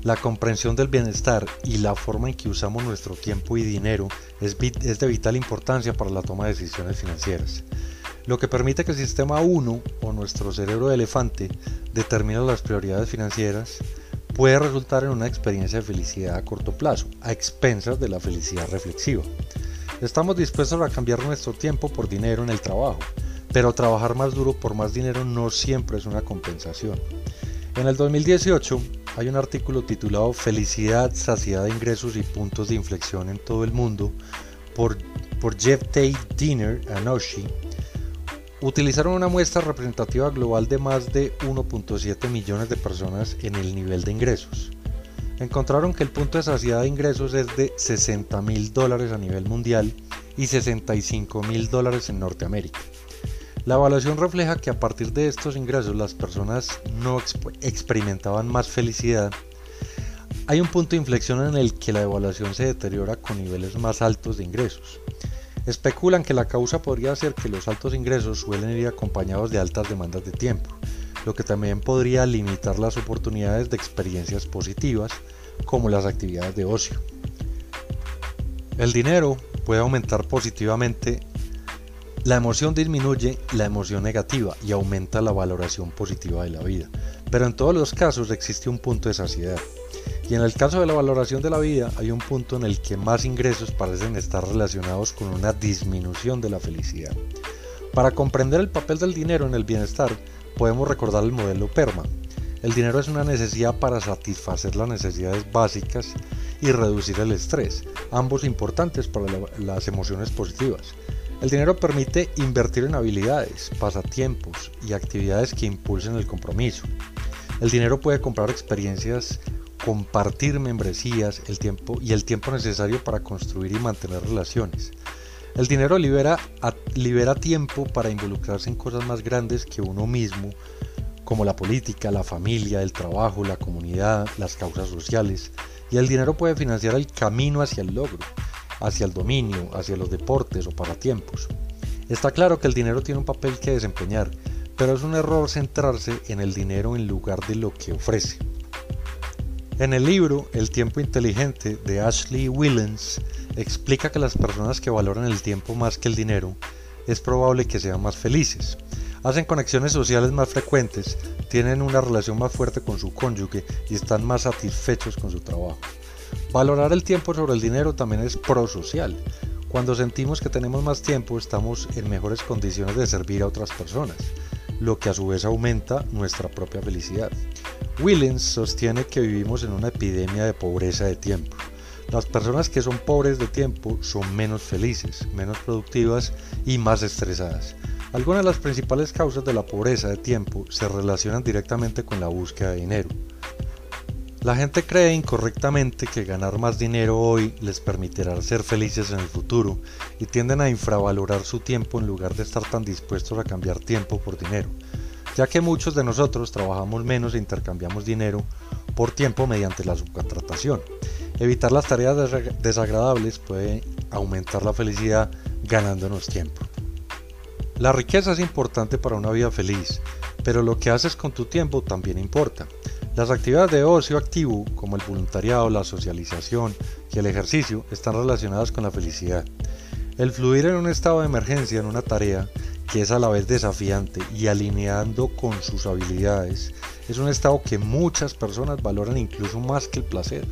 la 0.04 0.16
comprensión 0.16 0.76
del 0.76 0.88
bienestar 0.88 1.46
y 1.64 1.80
la 1.80 1.96
forma 1.96 2.30
en 2.30 2.36
que 2.36 2.50
usamos 2.50 2.84
nuestro 2.84 3.16
tiempo 3.16 3.58
y 3.58 3.64
dinero 3.64 4.08
es, 4.40 4.58
de 4.58 5.08
vital 5.08 5.36
importancia 5.36 5.94
para 5.94 6.12
la 6.12 6.22
toma 6.22 6.46
de 6.46 6.54
decisiones 6.54 6.98
financieras, 6.98 7.64
lo 8.26 8.38
que 8.40 8.48
permite 8.48 8.86
que 8.86 8.92
el 8.92 8.98
sistema 8.98 9.42
1 9.42 9.81
o 10.02 10.14
nuestro 10.14 10.54
cerebro 10.54 10.88
de 10.88 10.96
elefante 10.96 11.50
determine 11.94 12.40
las 12.40 12.62
prioridades 12.62 13.10
financieras, 13.10 13.80
puede 14.39 14.57
resultar 14.57 15.03
en 15.03 15.09
una 15.09 15.27
experiencia 15.27 15.80
de 15.80 15.86
felicidad 15.86 16.38
a 16.38 16.45
corto 16.45 16.71
plazo, 16.71 17.07
a 17.19 17.33
expensas 17.33 18.00
de 18.00 18.07
la 18.07 18.21
felicidad 18.21 18.69
reflexiva. 18.69 19.21
Estamos 20.00 20.38
dispuestos 20.38 20.81
a 20.81 20.88
cambiar 20.88 21.21
nuestro 21.21 21.51
tiempo 21.51 21.89
por 21.89 22.07
dinero 22.07 22.41
en 22.44 22.50
el 22.50 22.62
trabajo, 22.62 23.00
pero 23.51 23.74
trabajar 23.74 24.15
más 24.15 24.33
duro 24.33 24.53
por 24.53 24.75
más 24.75 24.94
dinero 24.94 25.25
no 25.25 25.50
siempre 25.50 25.97
es 25.97 26.06
una 26.06 26.21
compensación. 26.21 26.97
En 27.75 27.86
el 27.86 27.97
2018 27.97 28.81
hay 29.18 29.27
un 29.27 29.36
artículo 29.36 29.83
titulado 29.83 30.31
Felicidad, 30.31 31.13
saciedad 31.13 31.65
de 31.65 31.71
ingresos 31.71 32.15
y 32.15 32.24
puntos 32.24 32.69
de 32.69 32.75
inflexión 32.75 33.27
en 33.27 33.39
todo 33.39 33.65
el 33.65 33.74
mundo 33.74 34.13
por, 34.74 34.97
Jeff 35.59 35.81
Tate 35.88 36.15
Dinner 36.38 36.80
Anoshi. 36.95 37.45
Utilizaron 38.61 39.13
una 39.13 39.27
muestra 39.27 39.61
representativa 39.61 40.29
global 40.29 40.67
de 40.67 40.78
más 40.78 41.13
de 41.13 41.37
1.7 41.39 42.30
millones 42.30 42.69
de 42.69 42.75
personas 42.75 43.37
en 43.42 43.56
el 43.56 43.73
nivel 43.73 44.04
de 44.04 44.11
ingresos 44.11 44.71
encontraron 45.39 45.94
que 45.94 46.04
el 46.04 46.09
punto 46.09 46.37
de 46.37 46.44
saciedad 46.44 46.81
de 46.81 46.87
ingresos 46.87 47.33
es 47.33 47.47
de 47.56 47.73
60 47.75 48.42
mil 48.42 48.73
dólares 48.73 49.11
a 49.11 49.18
nivel 49.18 49.45
mundial 49.45 49.94
y 50.37 50.47
65 50.47 51.44
mil 51.44 51.69
dólares 51.69 52.09
en 52.09 52.19
Norteamérica. 52.19 52.80
La 53.66 53.75
evaluación 53.75 54.18
refleja 54.18 54.57
que 54.57 54.69
a 54.69 54.80
partir 54.80 55.13
de 55.13 55.28
estos 55.28 55.56
ingresos 55.56 55.95
las 55.95 56.13
personas 56.13 56.80
no 57.01 57.21
experimentaban 57.61 58.47
más 58.47 58.68
felicidad. 58.68 59.31
Hay 60.47 60.61
un 60.61 60.68
punto 60.68 60.92
de 60.92 60.97
inflexión 60.97 61.45
en 61.47 61.56
el 61.56 61.73
que 61.73 61.94
la 61.94 62.01
evaluación 62.01 62.56
se 62.56 62.66
deteriora 62.66 63.16
con 63.16 63.42
niveles 63.42 63.78
más 63.78 64.01
altos 64.01 64.37
de 64.37 64.44
ingresos. 64.44 64.99
Especulan 65.69 66.23
que 66.23 66.33
la 66.33 66.47
causa 66.47 66.81
podría 66.81 67.16
ser 67.16 67.35
que 67.35 67.47
los 67.47 67.68
altos 67.68 67.94
ingresos 67.94 68.40
suelen 68.40 68.71
ir 68.71 68.88
acompañados 68.88 69.52
de 69.52 69.59
altas 69.59 69.88
demandas 69.88 70.26
de 70.26 70.31
tiempo, 70.31 70.71
lo 71.28 71.35
que 71.35 71.44
también 71.44 71.80
podría 71.80 72.26
limitar 72.26 72.80
las 72.80 72.97
oportunidades 72.97 73.69
de 73.69 73.78
experiencias 73.78 74.47
positivas 74.47 75.11
como 75.66 75.88
las 75.88 76.07
actividades 76.07 76.56
de 76.56 76.66
ocio. 76.66 76.99
El 78.80 78.94
dinero 78.94 79.38
puede 79.64 79.81
aumentar 79.81 80.28
positivamente, 80.28 81.19
la 82.23 82.38
emoción 82.38 82.73
disminuye 82.73 83.38
la 83.54 83.66
emoción 83.66 84.02
negativa 84.02 84.57
y 84.66 84.71
aumenta 84.71 85.21
la 85.21 85.33
valoración 85.33 85.92
positiva 85.92 86.45
de 86.45 86.49
la 86.49 86.64
vida, 86.64 86.90
pero 87.30 87.45
en 87.45 87.54
todos 87.54 87.76
los 87.76 87.94
casos 87.94 88.31
existe 88.31 88.71
un 88.71 88.80
punto 88.80 89.07
de 89.07 89.14
saciedad. 89.14 89.59
Y 90.30 90.36
en 90.36 90.42
el 90.42 90.54
caso 90.54 90.80
de 90.80 90.86
la 90.86 90.94
valoración 90.94 91.42
de 91.42 91.50
la 91.50 91.57
vida 91.57 91.92
hay 91.98 92.12
un 92.12 92.19
punto 92.19 92.56
en 92.56 92.64
el 92.64 92.80
que 92.80 92.95
más 92.95 93.26
ingresos 93.26 93.71
parecen 93.71 94.16
estar 94.16 94.48
relacionados 94.48 95.12
con 95.12 95.30
una 95.30 95.54
disminución 95.54 96.40
de 96.40 96.52
la 96.52 96.59
felicidad. 96.59 97.18
Para 97.94 98.12
comprender 98.12 98.59
el 98.59 98.69
papel 98.69 99.00
del 99.00 99.16
dinero 99.16 99.48
en 99.48 99.56
el 99.56 99.64
bienestar, 99.64 100.12
podemos 100.56 100.88
recordar 100.88 101.24
el 101.24 101.31
modelo 101.31 101.68
PERMA. 101.68 102.04
El 102.62 102.74
dinero 102.74 103.00
es 103.00 103.07
una 103.07 103.24
necesidad 103.24 103.80
para 103.80 104.00
satisfacer 104.02 104.76
las 104.76 104.88
necesidades 104.88 105.52
básicas 105.52 106.14
y 106.62 106.71
reducir 106.71 107.19
el 107.19 107.31
estrés, 107.31 107.83
ambos 108.12 108.44
importantes 108.44 109.07
para 109.07 109.26
las 109.57 109.88
emociones 109.88 110.30
positivas. 110.30 110.94
El 111.42 111.50
dinero 111.50 111.78
permite 111.78 112.30
invertir 112.36 112.83
en 112.83 112.94
habilidades, 112.94 113.71
pasatiempos 113.80 114.71
y 114.86 114.94
actividades 114.94 115.56
que 115.56 115.66
impulsen 115.66 116.18
el 116.18 116.28
compromiso. 116.28 116.83
El 117.62 117.71
dinero 117.71 118.00
puede 118.00 118.21
comprar 118.21 118.50
experiencias 118.50 119.40
compartir 119.83 120.59
membresías 120.59 121.42
el 121.48 121.59
tiempo 121.59 121.98
y 122.02 122.14
el 122.14 122.26
tiempo 122.26 122.52
necesario 122.52 123.04
para 123.04 123.21
construir 123.21 123.71
y 123.71 123.80
mantener 123.80 124.21
relaciones. 124.21 124.92
El 125.56 125.68
dinero 125.68 125.98
libera, 125.98 126.40
tiempo 127.42 127.86
para 127.86 128.09
involucrarse 128.09 128.69
en 128.69 128.76
cosas 128.76 129.06
más 129.06 129.24
grandes 129.24 129.66
que 129.66 129.81
uno 129.81 130.07
mismo, 130.07 130.52
como 131.24 131.44
la 131.44 131.56
política, 131.56 132.12
la 132.12 132.24
familia, 132.24 132.81
el 132.81 132.94
trabajo, 132.94 133.44
la 133.44 133.57
comunidad, 133.57 134.28
las 134.38 134.56
causas 134.56 134.90
sociales. 134.90 135.52
Y 135.92 135.98
el 135.98 136.07
dinero 136.07 136.36
puede 136.36 136.56
financiar 136.56 136.95
el 136.95 137.07
camino 137.07 137.62
hacia 137.62 137.81
el 137.81 137.94
logro, 137.94 138.19
hacia 138.80 139.06
el 139.06 139.14
dominio, 139.14 139.69
hacia 139.74 139.98
los 139.98 140.09
deportes 140.09 140.66
o 140.68 140.71
para 140.71 140.95
tiempos. 140.95 141.48
Está 142.07 142.31
claro 142.31 142.59
que 142.59 142.68
el 142.68 142.74
dinero 142.74 143.02
tiene 143.02 143.19
un 143.19 143.26
papel 143.26 143.59
que 143.59 143.71
desempeñar, 143.71 144.31
pero 144.78 144.94
es 144.94 145.04
un 145.04 145.14
error 145.14 145.50
centrarse 145.50 146.19
en 146.30 146.40
el 146.40 146.54
dinero 146.54 146.95
en 146.95 147.06
lugar 147.06 147.40
de 147.48 147.56
lo 147.56 147.74
que 147.74 147.92
ofrece. 147.92 148.40
En 149.80 149.94
el 149.94 150.04
libro 150.04 150.50
El 150.52 150.71
tiempo 150.71 151.00
inteligente 151.00 151.78
de 151.86 152.02
Ashley 152.02 152.50
Willens 152.50 153.21
explica 153.56 154.12
que 154.12 154.19
las 154.19 154.38
personas 154.38 154.81
que 154.81 154.90
valoran 154.90 155.24
el 155.24 155.42
tiempo 155.42 155.74
más 155.74 155.98
que 155.98 156.09
el 156.09 156.16
dinero 156.16 156.57
es 157.07 157.21
probable 157.21 157.64
que 157.64 157.80
sean 157.80 158.02
más 158.02 158.18
felices, 158.18 158.78
hacen 159.24 159.45
conexiones 159.45 159.94
sociales 159.94 160.33
más 160.33 160.50
frecuentes, 160.50 161.18
tienen 161.50 161.81
una 161.81 162.02
relación 162.02 162.38
más 162.38 162.52
fuerte 162.52 162.81
con 162.81 163.00
su 163.00 163.14
cónyuge 163.14 163.64
y 163.90 163.95
están 163.95 164.26
más 164.26 164.42
satisfechos 164.42 165.16
con 165.16 165.31
su 165.31 165.40
trabajo. 165.40 165.80
Valorar 166.52 166.92
el 166.92 167.06
tiempo 167.06 167.33
sobre 167.33 167.54
el 167.54 167.62
dinero 167.62 167.95
también 167.95 168.21
es 168.21 168.36
prosocial. 168.36 169.16
Cuando 169.69 169.95
sentimos 169.95 170.42
que 170.42 170.50
tenemos 170.50 170.83
más 170.83 171.02
tiempo 171.02 171.38
estamos 171.38 171.88
en 171.95 172.09
mejores 172.09 172.44
condiciones 172.44 172.98
de 172.98 173.07
servir 173.07 173.44
a 173.44 173.48
otras 173.48 173.71
personas, 173.71 174.18
lo 174.81 175.00
que 175.00 175.07
a 175.07 175.14
su 175.14 175.28
vez 175.28 175.45
aumenta 175.45 176.04
nuestra 176.12 176.50
propia 176.50 176.81
felicidad. 176.81 177.31
Willens 178.01 178.41
sostiene 178.41 179.03
que 179.03 179.19
vivimos 179.19 179.63
en 179.63 179.73
una 179.73 179.89
epidemia 179.89 180.45
de 180.45 180.53
pobreza 180.53 181.03
de 181.03 181.18
tiempo. 181.18 181.57
Las 182.11 182.25
personas 182.25 182.69
que 182.69 182.81
son 182.81 182.97
pobres 182.97 183.37
de 183.39 183.47
tiempo 183.47 183.97
son 184.01 184.37
menos 184.37 184.61
felices, 184.61 185.27
menos 185.33 185.57
productivas 185.59 186.31
y 186.65 186.77
más 186.77 187.03
estresadas. 187.03 187.75
Algunas 188.13 188.44
de 188.44 188.51
las 188.51 188.59
principales 188.59 189.11
causas 189.11 189.44
de 189.44 189.53
la 189.53 189.65
pobreza 189.65 190.07
de 190.07 190.15
tiempo 190.15 190.63
se 190.69 190.87
relacionan 190.87 191.44
directamente 191.44 192.06
con 192.06 192.21
la 192.21 192.29
búsqueda 192.29 192.71
de 192.71 192.77
dinero. 192.77 193.09
La 194.44 194.56
gente 194.56 194.83
cree 194.83 195.13
incorrectamente 195.13 196.07
que 196.07 196.23
ganar 196.23 196.57
más 196.57 196.79
dinero 196.79 197.19
hoy 197.19 197.53
les 197.59 197.81
permitirá 197.81 198.41
ser 198.41 198.63
felices 198.63 199.11
en 199.11 199.19
el 199.19 199.27
futuro 199.27 199.77
y 200.19 200.25
tienden 200.25 200.61
a 200.61 200.69
infravalorar 200.69 201.44
su 201.44 201.59
tiempo 201.59 201.99
en 201.99 202.07
lugar 202.07 202.33
de 202.33 202.44
estar 202.44 202.63
tan 202.63 202.85
dispuestos 202.85 203.37
a 203.37 203.44
cambiar 203.44 203.79
tiempo 203.79 204.19
por 204.19 204.37
dinero 204.37 204.69
ya 205.36 205.48
que 205.48 205.62
muchos 205.62 205.95
de 205.95 206.04
nosotros 206.04 206.52
trabajamos 206.52 207.04
menos 207.04 207.33
e 207.33 207.38
intercambiamos 207.38 208.06
dinero 208.06 208.44
por 208.95 209.12
tiempo 209.12 209.48
mediante 209.48 209.86
la 209.86 209.95
subcontratación. 209.95 210.81
Evitar 211.40 211.71
las 211.71 211.88
tareas 211.88 212.31
desagradables 212.62 213.40
puede 213.40 213.83
aumentar 214.12 214.64
la 214.64 214.74
felicidad 214.74 215.31
ganándonos 215.64 216.28
tiempo. 216.28 216.62
La 217.78 217.94
riqueza 217.94 218.33
es 218.33 218.40
importante 218.40 218.98
para 218.98 219.16
una 219.16 219.31
vida 219.31 219.52
feliz, 219.52 220.02
pero 220.44 220.62
lo 220.62 220.78
que 220.78 220.90
haces 220.90 221.16
con 221.16 221.31
tu 221.31 221.45
tiempo 221.45 221.81
también 221.81 222.18
importa. 222.18 222.68
Las 223.16 223.31
actividades 223.31 223.71
de 223.71 223.83
ocio 223.83 224.18
activo, 224.18 224.66
como 224.76 224.95
el 224.95 225.02
voluntariado, 225.07 225.69
la 225.69 225.83
socialización 225.83 226.76
y 227.14 227.19
el 227.19 227.26
ejercicio, 227.26 227.86
están 227.92 228.16
relacionadas 228.16 228.71
con 228.71 228.83
la 228.83 228.92
felicidad. 228.92 229.45
El 230.18 230.31
fluir 230.31 230.66
en 230.66 230.76
un 230.76 230.90
estado 230.90 231.21
de 231.21 231.28
emergencia 231.28 231.80
en 231.80 231.86
una 231.86 232.02
tarea 232.02 232.50
que 232.92 233.02
es 233.02 233.12
a 233.12 233.19
la 233.19 233.30
vez 233.30 233.48
desafiante 233.48 234.22
y 234.36 234.48
alineando 234.48 235.28
con 235.30 235.62
sus 235.62 235.86
habilidades, 235.86 236.74
es 237.08 237.18
un 237.18 237.30
estado 237.30 237.62
que 237.62 237.78
muchas 237.78 238.34
personas 238.34 238.81
valoran 238.81 239.18
incluso 239.18 239.60
más 239.60 239.88
que 239.88 240.00
el 240.00 240.06
placer. 240.06 240.46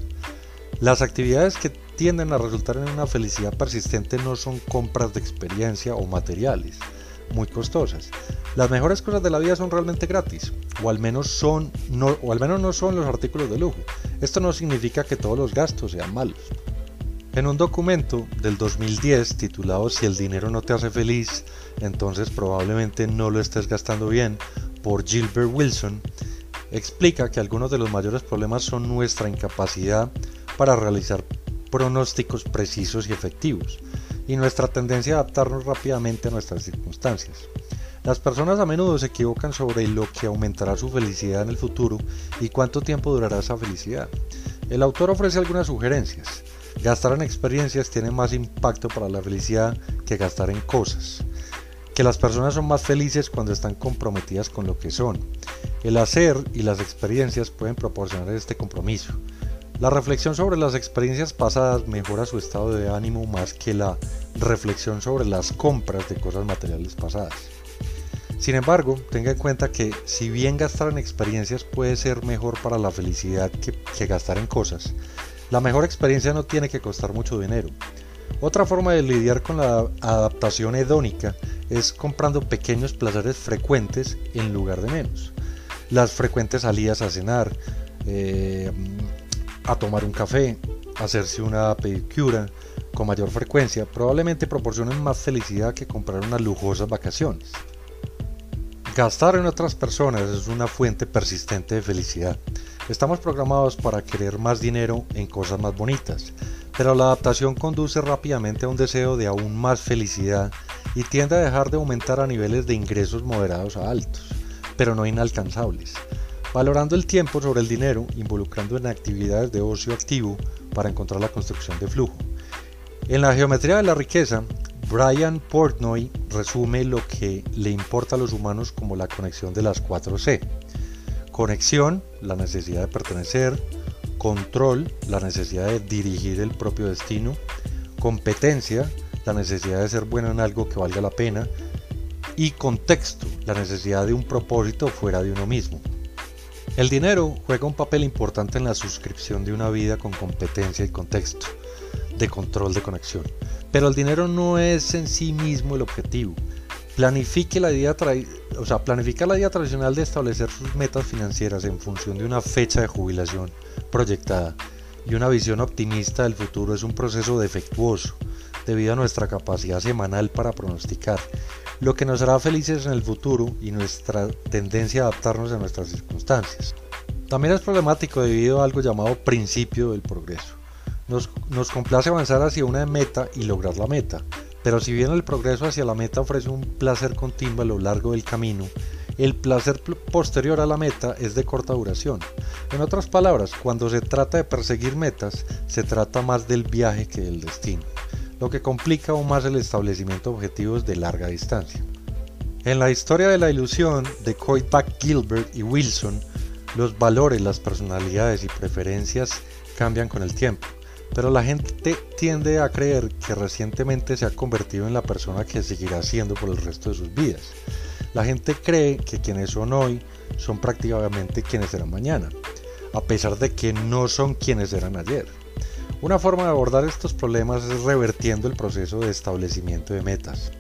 Las 0.80 1.02
actividades 1.02 1.58
que 1.58 1.70
tienden 1.70 2.34
a 2.34 2.38
resultar 2.38 2.78
en 2.78 2.90
una 2.90 3.08
felicidad 3.08 3.58
persistente 3.58 4.18
no 4.18 4.36
son 4.36 4.60
compras 4.60 5.14
de 5.14 5.20
experiencia 5.20 5.96
o 5.96 6.06
materiales 6.06 6.78
muy 7.34 7.48
costosas. 7.48 8.10
Las 8.56 8.70
mejores 8.70 9.02
cosas 9.02 9.22
de 9.24 9.30
la 9.30 9.40
vida 9.40 9.56
son 9.56 9.72
realmente 9.72 10.08
gratis, 10.08 10.54
o 10.82 10.90
al 10.90 11.00
menos 11.00 11.28
son 11.28 11.72
no, 11.90 12.18
o 12.22 12.32
al 12.32 12.40
menos 12.40 12.60
no 12.60 12.74
son 12.74 12.96
los 12.96 13.06
artículos 13.06 13.50
de 13.50 13.60
lujo. 13.60 13.78
Esto 14.22 14.40
no 14.40 14.54
significa 14.54 15.04
que 15.04 15.16
todos 15.16 15.38
los 15.38 15.54
gastos 15.54 15.92
sean 15.92 16.14
malos. 16.14 16.40
En 17.34 17.46
un 17.46 17.58
documento 17.58 18.28
del 18.42 18.58
2010 18.58 19.38
titulado 19.38 19.90
Si 19.92 20.08
el 20.08 20.18
dinero 20.18 20.50
no 20.50 20.64
te 20.64 20.74
hace 20.74 20.90
feliz, 20.90 21.46
entonces 21.82 22.30
probablemente 22.30 23.08
no 23.08 23.30
lo 23.30 23.40
estés 23.40 23.68
gastando 23.68 24.10
bien, 24.10 24.38
por 24.82 25.06
Gilbert 25.06 25.50
Wilson, 25.52 26.02
explica 26.72 27.32
que 27.32 27.40
algunos 27.40 27.72
de 27.72 27.78
los 27.78 27.92
mayores 27.92 28.24
problemas 28.24 28.64
son 28.64 28.88
nuestra 28.88 29.30
incapacidad 29.30 30.12
para 30.58 30.76
realizar 30.76 31.24
pronósticos 31.70 32.44
precisos 32.44 33.08
y 33.08 33.14
efectivos, 33.14 33.80
y 34.28 34.36
nuestra 34.36 34.68
tendencia 34.68 35.16
a 35.16 35.20
adaptarnos 35.20 35.66
rápidamente 35.66 36.28
a 36.28 36.32
nuestras 36.32 36.64
circunstancias. 36.64 37.48
Las 38.04 38.20
personas 38.20 38.60
a 38.60 38.66
menudo 38.66 38.98
se 38.98 39.08
equivocan 39.08 39.52
sobre 39.52 39.86
lo 39.88 40.10
que 40.10 40.28
aumentará 40.28 40.78
su 40.78 40.90
felicidad 40.90 41.42
en 41.42 41.50
el 41.50 41.58
futuro 41.58 41.98
y 42.40 42.48
cuánto 42.50 42.80
tiempo 42.80 43.12
durará 43.12 43.40
esa 43.40 43.58
felicidad. 43.58 44.08
El 44.70 44.82
autor 44.82 45.10
ofrece 45.10 45.40
algunas 45.40 45.68
sugerencias. 45.68 46.44
Gastar 46.82 47.14
en 47.14 47.24
experiencias 47.24 47.90
tiene 47.90 48.12
más 48.12 48.32
impacto 48.34 48.88
para 48.88 49.10
la 49.10 49.22
felicidad 49.22 49.78
que 50.06 50.16
gastar 50.16 50.50
en 50.50 50.62
cosas. 50.62 51.24
Que 51.98 52.04
las 52.04 52.20
personas 52.20 52.54
son 52.54 52.68
más 52.68 52.84
felices 52.84 53.32
cuando 53.32 53.52
están 53.52 53.74
comprometidas 53.74 54.52
con 54.52 54.68
lo 54.68 54.78
que 54.78 54.92
son. 54.92 55.18
El 55.84 55.98
hacer 55.98 56.38
y 56.54 56.62
las 56.62 56.80
experiencias 56.80 57.50
pueden 57.50 57.74
proporcionar 57.74 58.36
este 58.36 58.56
compromiso. 58.56 59.14
La 59.80 59.90
reflexión 59.90 60.36
sobre 60.36 60.58
las 60.58 60.76
experiencias 60.76 61.34
pasadas 61.34 61.88
mejora 61.88 62.28
su 62.28 62.38
estado 62.38 62.72
de 62.72 62.88
ánimo 62.88 63.26
más 63.26 63.56
que 63.56 63.74
la 63.74 63.98
reflexión 64.40 65.02
sobre 65.02 65.26
las 65.26 65.52
compras 65.52 66.08
de 66.08 66.18
cosas 66.18 66.46
materiales 66.46 66.94
pasadas. 66.94 67.34
Sin 68.38 68.54
embargo, 68.54 69.02
tenga 69.10 69.32
en 69.32 69.40
cuenta 69.40 69.72
que 69.72 69.92
si 70.06 70.30
bien 70.30 70.56
gastar 70.56 70.92
en 70.92 71.00
experiencias 71.00 71.64
puede 71.64 71.96
ser 71.96 72.24
mejor 72.24 72.62
para 72.62 72.78
la 72.78 72.92
felicidad 72.92 73.50
que, 73.50 73.72
que 73.72 74.06
gastar 74.06 74.38
en 74.38 74.46
cosas, 74.46 74.94
la 75.50 75.62
mejor 75.62 75.84
experiencia 75.84 76.32
no 76.32 76.44
tiene 76.44 76.70
que 76.70 76.80
costar 76.80 77.12
mucho 77.12 77.40
dinero. 77.40 77.70
Otra 78.40 78.68
forma 78.68 78.94
de 78.94 79.02
lidiar 79.02 79.42
con 79.42 79.58
la 79.58 79.90
adaptación 80.02 80.76
hedónica 80.76 81.36
es 81.70 81.94
comprando 81.94 82.42
pequeños 82.42 82.94
placeres 82.94 83.38
frecuentes 83.38 84.18
en 84.34 84.54
lugar 84.54 84.82
de 84.82 84.92
menos. 84.92 85.34
Las 85.90 86.12
frecuentes 86.12 86.64
salidas 86.64 87.02
a 87.02 87.10
cenar, 87.10 87.56
eh, 88.06 88.72
a 89.66 89.76
tomar 89.76 90.06
un 90.06 90.12
café, 90.12 90.58
hacerse 91.00 91.42
una 91.42 91.76
pedicura 91.76 92.48
con 92.94 93.08
mayor 93.08 93.30
frecuencia 93.30 93.86
probablemente 93.86 94.48
proporcionen 94.48 95.02
más 95.04 95.20
felicidad 95.20 95.74
que 95.74 95.86
comprar 95.86 96.26
unas 96.26 96.42
lujosas 96.42 96.88
vacaciones. 96.88 97.52
Gastar 98.96 99.36
en 99.36 99.46
otras 99.46 99.76
personas 99.76 100.24
es 100.24 100.48
una 100.48 100.66
fuente 100.66 101.06
persistente 101.06 101.76
de 101.76 101.84
felicidad. 101.84 102.40
Estamos 102.90 103.20
programados 103.20 103.76
para 103.76 104.02
querer 104.02 104.40
más 104.40 104.60
dinero 104.60 105.06
en 105.14 105.28
cosas 105.28 105.60
más 105.60 105.76
bonitas, 105.76 106.34
pero 106.78 106.94
la 106.94 107.06
adaptación 107.06 107.56
conduce 107.56 108.00
rápidamente 108.02 108.66
a 108.66 108.70
un 108.70 108.78
deseo 108.78 109.18
de 109.18 109.26
aún 109.26 109.58
más 109.58 109.82
felicidad 109.82 110.52
y 110.94 111.04
tiende 111.04 111.36
a 111.36 111.40
dejar 111.40 111.72
de 111.72 111.78
aumentar 111.78 112.20
a 112.20 112.28
niveles 112.28 112.68
de 112.68 112.76
ingresos 112.76 113.24
moderados 113.24 113.78
a 113.78 113.90
altos, 113.90 114.30
pero 114.78 114.94
no 114.94 115.06
inalcanzables, 115.06 115.96
valorando 116.54 116.96
el 116.96 117.08
tiempo 117.08 117.42
sobre 117.42 117.62
el 117.62 117.68
dinero, 117.68 118.06
involucrando 118.16 118.78
en 118.78 118.86
actividades 118.86 119.52
de 119.52 119.62
ocio 119.62 119.94
activo 119.94 120.38
para 120.74 120.90
encontrar 120.90 121.20
la 121.20 121.30
construcción 121.30 121.80
de 121.80 121.88
flujo. 121.88 122.16
En 123.08 123.22
la 123.22 123.34
geometría 123.34 123.78
de 123.78 123.84
la 123.84 123.96
riqueza, 123.96 124.44
Brian 124.90 125.40
Portnoy 125.40 126.12
resume 126.30 126.84
lo 126.86 127.06
que 127.08 127.44
le 127.56 127.72
importa 127.72 128.16
a 128.16 128.20
los 128.20 128.34
humanos 128.34 128.72
como 128.72 128.96
la 128.96 129.08
conexión 129.08 129.54
de 129.54 129.64
las 129.64 129.82
4 129.82 130.18
C 130.18 130.42
Conexión, 131.32 132.04
la 132.22 132.36
necesidad 132.36 132.82
de 132.82 132.88
pertenecer. 132.88 133.62
Control, 134.18 134.92
la 135.08 135.20
necesidad 135.20 135.68
de 135.68 135.80
dirigir 135.80 136.40
el 136.40 136.52
propio 136.52 136.88
destino. 136.88 137.36
Competencia, 138.00 138.90
la 139.26 139.34
necesidad 139.34 139.82
de 139.82 139.90
ser 139.90 140.06
bueno 140.06 140.32
en 140.32 140.40
algo 140.40 140.68
que 140.68 140.80
valga 140.80 141.02
la 141.02 141.10
pena. 141.10 141.48
Y 142.36 142.52
contexto, 142.52 143.28
la 143.46 143.54
necesidad 143.54 144.06
de 144.06 144.14
un 144.14 144.24
propósito 144.24 144.88
fuera 144.88 145.24
de 145.24 145.32
uno 145.32 145.48
mismo. 145.48 145.82
El 146.78 146.90
dinero 146.90 147.36
juega 147.48 147.66
un 147.66 147.74
papel 147.74 148.04
importante 148.04 148.60
en 148.60 148.64
la 148.64 148.76
suscripción 148.76 149.44
de 149.44 149.54
una 149.54 149.70
vida 149.72 149.98
con 149.98 150.12
competencia 150.12 150.86
y 150.86 150.90
contexto, 150.90 151.48
de 152.18 152.30
control 152.30 152.74
de 152.76 152.82
conexión. 152.82 153.24
Pero 153.72 153.88
el 153.88 153.96
dinero 153.96 154.28
no 154.28 154.60
es 154.60 154.94
en 154.94 155.08
sí 155.08 155.34
mismo 155.34 155.76
el 155.76 155.82
objetivo, 155.82 156.36
Planifique 156.98 157.60
la 157.60 157.72
idea 157.72 157.96
o 158.58 158.66
sea, 158.66 158.80
planifica 158.80 159.28
la 159.28 159.38
idea 159.38 159.52
tradicional 159.52 159.94
de 159.94 160.02
establecer 160.02 160.50
sus 160.50 160.74
metas 160.74 161.06
financieras 161.06 161.64
en 161.64 161.80
función 161.80 162.18
de 162.18 162.26
una 162.26 162.42
fecha 162.42 162.82
de 162.82 162.88
jubilación 162.88 163.52
proyectada 163.92 164.56
y 165.06 165.14
una 165.14 165.30
visión 165.30 165.60
optimista 165.60 166.24
del 166.24 166.34
futuro 166.34 166.74
es 166.74 166.82
un 166.82 166.94
proceso 166.94 167.40
defectuoso 167.40 168.16
debido 168.66 168.94
a 168.94 168.96
nuestra 168.96 169.28
capacidad 169.28 169.80
semanal 169.80 170.32
para 170.32 170.52
pronosticar, 170.52 171.20
lo 171.82 171.94
que 171.94 172.06
nos 172.06 172.24
hará 172.24 172.40
felices 172.40 172.88
en 172.88 172.94
el 172.94 173.04
futuro 173.04 173.56
y 173.62 173.70
nuestra 173.70 174.28
tendencia 174.28 175.04
a 175.04 175.10
adaptarnos 175.10 175.52
a 175.52 175.60
nuestras 175.60 175.90
circunstancias. 175.90 176.74
También 177.30 177.54
es 177.54 177.62
problemático 177.62 178.24
debido 178.24 178.60
a 178.60 178.64
algo 178.64 178.82
llamado 178.82 179.24
principio 179.24 179.92
del 179.92 180.02
progreso. 180.02 180.56
Nos, 181.08 181.30
nos, 181.50 181.70
complace 181.70 182.10
avanzar 182.10 182.42
hacia 182.42 182.66
una 182.66 182.88
meta 182.88 183.30
y 183.36 183.44
lograr 183.44 183.78
la 183.78 183.86
meta, 183.86 184.24
pero 184.68 184.82
si 184.82 184.92
bien 184.92 185.14
el 185.14 185.24
progreso 185.24 185.66
hacia 185.66 185.86
la 185.86 185.96
meta 185.96 186.20
ofrece 186.20 186.50
un 186.50 186.60
placer 186.60 187.16
continuo 187.16 187.62
a 187.62 187.66
lo 187.66 187.80
largo 187.80 188.12
del 188.12 188.26
camino, 188.26 188.68
el 189.18 189.34
placer 189.34 189.82
posterior 190.12 190.60
a 190.60 190.66
la 190.66 190.76
meta 190.76 191.16
es 191.18 191.36
de 191.36 191.46
corta 191.46 191.72
duración. 191.72 192.20
En 192.74 192.82
otras 192.82 193.08
palabras, 193.08 193.52
cuando 193.64 193.90
se 193.90 194.02
trata 194.02 194.36
de 194.36 194.44
perseguir 194.44 194.98
metas, 194.98 195.46
se 195.68 195.84
trata 195.84 196.22
más 196.22 196.50
del 196.50 196.64
viaje 196.64 197.08
que 197.08 197.22
del 197.22 197.40
destino, 197.40 197.84
lo 198.42 198.50
que 198.50 198.62
complica 198.62 199.14
aún 199.14 199.30
más 199.30 199.46
el 199.46 199.56
establecimiento 199.56 200.32
de 200.32 200.36
objetivos 200.36 200.86
de 200.86 200.98
larga 200.98 201.28
distancia. 201.28 201.82
En 202.66 202.78
la 202.78 202.92
historia 202.92 203.30
de 203.30 203.38
la 203.38 203.50
ilusión 203.50 204.06
de 204.26 204.36
Coitbach, 204.36 205.00
Gilbert 205.00 205.56
y 205.56 205.64
Wilson, 205.64 206.20
los 206.76 207.00
valores, 207.00 207.40
las 207.40 207.62
personalidades 207.62 208.44
y 208.44 208.48
preferencias 208.48 209.40
cambian 209.78 210.10
con 210.10 210.24
el 210.24 210.36
tiempo, 210.36 210.68
pero 211.14 211.30
la 211.30 211.44
gente 211.44 211.96
tiende 212.18 212.60
a 212.60 212.70
creer 212.70 213.10
que 213.10 213.36
recientemente 213.36 214.18
se 214.18 214.26
ha 214.26 214.32
convertido 214.32 214.88
en 214.88 214.94
la 214.94 215.02
persona 215.02 215.46
que 215.46 215.64
seguirá 215.64 216.04
siendo 216.04 216.34
por 216.36 216.50
el 216.50 216.58
resto 216.58 216.90
de 216.90 216.96
sus 216.96 217.14
vidas. 217.14 217.54
La 218.14 218.24
gente 218.24 218.56
cree 218.56 218.98
que 218.98 219.20
quienes 219.20 219.52
son 219.52 219.74
hoy 219.74 220.02
son 220.38 220.60
prácticamente 220.60 221.44
quienes 221.44 221.70
serán 221.70 221.90
mañana, 221.90 222.30
a 222.94 223.02
pesar 223.02 223.38
de 223.38 223.54
que 223.54 223.74
no 223.74 224.08
son 224.08 224.34
quienes 224.34 224.74
eran 224.74 224.98
ayer. 224.98 225.28
Una 226.02 226.20
forma 226.20 226.44
de 226.44 226.50
abordar 226.50 226.86
estos 226.86 227.14
problemas 227.14 227.64
es 227.64 227.82
revertiendo 227.82 228.48
el 228.48 228.56
proceso 228.56 229.00
de 229.00 229.10
establecimiento 229.10 229.94
de 229.94 230.04
metas. 230.04 230.52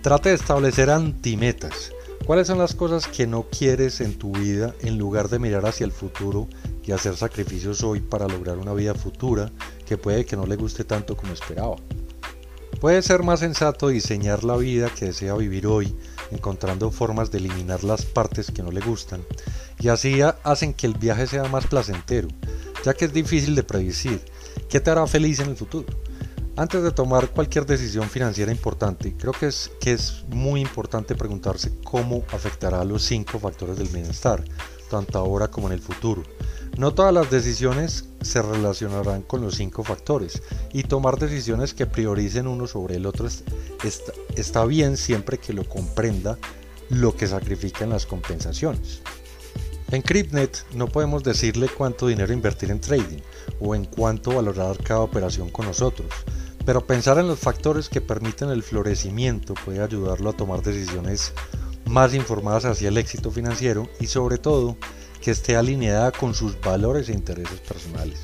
Trate 0.00 0.30
de 0.30 0.34
establecer 0.34 0.90
antimetas, 0.90 1.92
¿Cuáles 2.26 2.46
son 2.46 2.58
las 2.58 2.74
cosas 2.74 3.08
que 3.08 3.26
no 3.26 3.46
quieres 3.50 4.00
en 4.00 4.16
tu 4.16 4.30
vida 4.32 4.74
en 4.80 4.96
lugar 4.96 5.28
de 5.28 5.40
mirar 5.40 5.66
hacia 5.66 5.84
el 5.84 5.90
futuro 5.90 6.48
y 6.84 6.92
hacer 6.92 7.16
sacrificios 7.16 7.82
hoy 7.82 7.98
para 7.98 8.28
lograr 8.28 8.58
una 8.58 8.72
vida 8.72 8.94
futura 8.94 9.50
que 9.86 9.98
puede 9.98 10.24
que 10.24 10.36
no 10.36 10.46
le 10.46 10.54
guste 10.54 10.84
tanto 10.84 11.16
como 11.16 11.32
esperaba? 11.32 11.76
Puede 12.80 13.02
ser 13.02 13.24
más 13.24 13.40
sensato 13.40 13.88
diseñar 13.88 14.44
la 14.44 14.56
vida 14.56 14.88
que 14.88 15.06
desea 15.06 15.34
vivir 15.34 15.66
hoy, 15.66 15.96
encontrando 16.30 16.92
formas 16.92 17.32
de 17.32 17.38
eliminar 17.38 17.82
las 17.82 18.04
partes 18.04 18.52
que 18.52 18.62
no 18.62 18.70
le 18.70 18.80
gustan, 18.80 19.24
y 19.80 19.88
así 19.88 20.20
hacen 20.44 20.74
que 20.74 20.86
el 20.86 20.94
viaje 20.94 21.26
sea 21.26 21.44
más 21.44 21.66
placentero, 21.66 22.28
ya 22.84 22.94
que 22.94 23.06
es 23.06 23.12
difícil 23.12 23.56
de 23.56 23.64
predecir 23.64 24.20
qué 24.68 24.78
te 24.78 24.90
hará 24.90 25.06
feliz 25.08 25.40
en 25.40 25.50
el 25.50 25.56
futuro. 25.56 25.86
Antes 26.54 26.82
de 26.82 26.90
tomar 26.90 27.30
cualquier 27.30 27.64
decisión 27.64 28.10
financiera 28.10 28.52
importante, 28.52 29.14
creo 29.16 29.32
que 29.32 29.46
es, 29.46 29.70
que 29.80 29.92
es 29.92 30.24
muy 30.28 30.60
importante 30.60 31.14
preguntarse 31.14 31.72
cómo 31.82 32.24
afectará 32.30 32.82
a 32.82 32.84
los 32.84 33.02
cinco 33.02 33.38
factores 33.38 33.78
del 33.78 33.88
bienestar, 33.88 34.44
tanto 34.90 35.18
ahora 35.18 35.48
como 35.48 35.68
en 35.68 35.72
el 35.72 35.80
futuro. 35.80 36.22
No 36.76 36.92
todas 36.92 37.14
las 37.14 37.30
decisiones 37.30 38.04
se 38.20 38.42
relacionarán 38.42 39.22
con 39.22 39.40
los 39.40 39.54
cinco 39.54 39.82
factores 39.82 40.42
y 40.74 40.82
tomar 40.82 41.18
decisiones 41.18 41.72
que 41.72 41.86
prioricen 41.86 42.46
uno 42.46 42.66
sobre 42.66 42.96
el 42.96 43.06
otro 43.06 43.26
está, 43.28 44.12
está 44.36 44.64
bien 44.66 44.98
siempre 44.98 45.38
que 45.38 45.54
lo 45.54 45.66
comprenda 45.66 46.36
lo 46.90 47.16
que 47.16 47.26
sacrifican 47.26 47.88
las 47.88 48.04
compensaciones. 48.04 49.00
En 49.90 50.02
CryptNet 50.02 50.64
no 50.74 50.86
podemos 50.86 51.22
decirle 51.22 51.68
cuánto 51.68 52.06
dinero 52.06 52.32
invertir 52.32 52.70
en 52.70 52.80
trading 52.80 53.20
o 53.60 53.74
en 53.74 53.84
cuánto 53.84 54.34
valorar 54.34 54.76
cada 54.82 55.00
operación 55.00 55.50
con 55.50 55.66
nosotros, 55.66 56.08
pero 56.64 56.86
pensar 56.86 57.18
en 57.18 57.26
los 57.26 57.38
factores 57.38 57.88
que 57.88 58.00
permiten 58.00 58.50
el 58.50 58.62
florecimiento 58.62 59.54
puede 59.54 59.82
ayudarlo 59.82 60.30
a 60.30 60.36
tomar 60.36 60.62
decisiones 60.62 61.32
más 61.86 62.14
informadas 62.14 62.64
hacia 62.64 62.88
el 62.88 62.98
éxito 62.98 63.30
financiero 63.30 63.88
y 64.00 64.06
sobre 64.06 64.38
todo 64.38 64.76
que 65.20 65.30
esté 65.30 65.56
alineada 65.56 66.12
con 66.12 66.34
sus 66.34 66.60
valores 66.60 67.08
e 67.08 67.12
intereses 67.12 67.60
personales. 67.60 68.20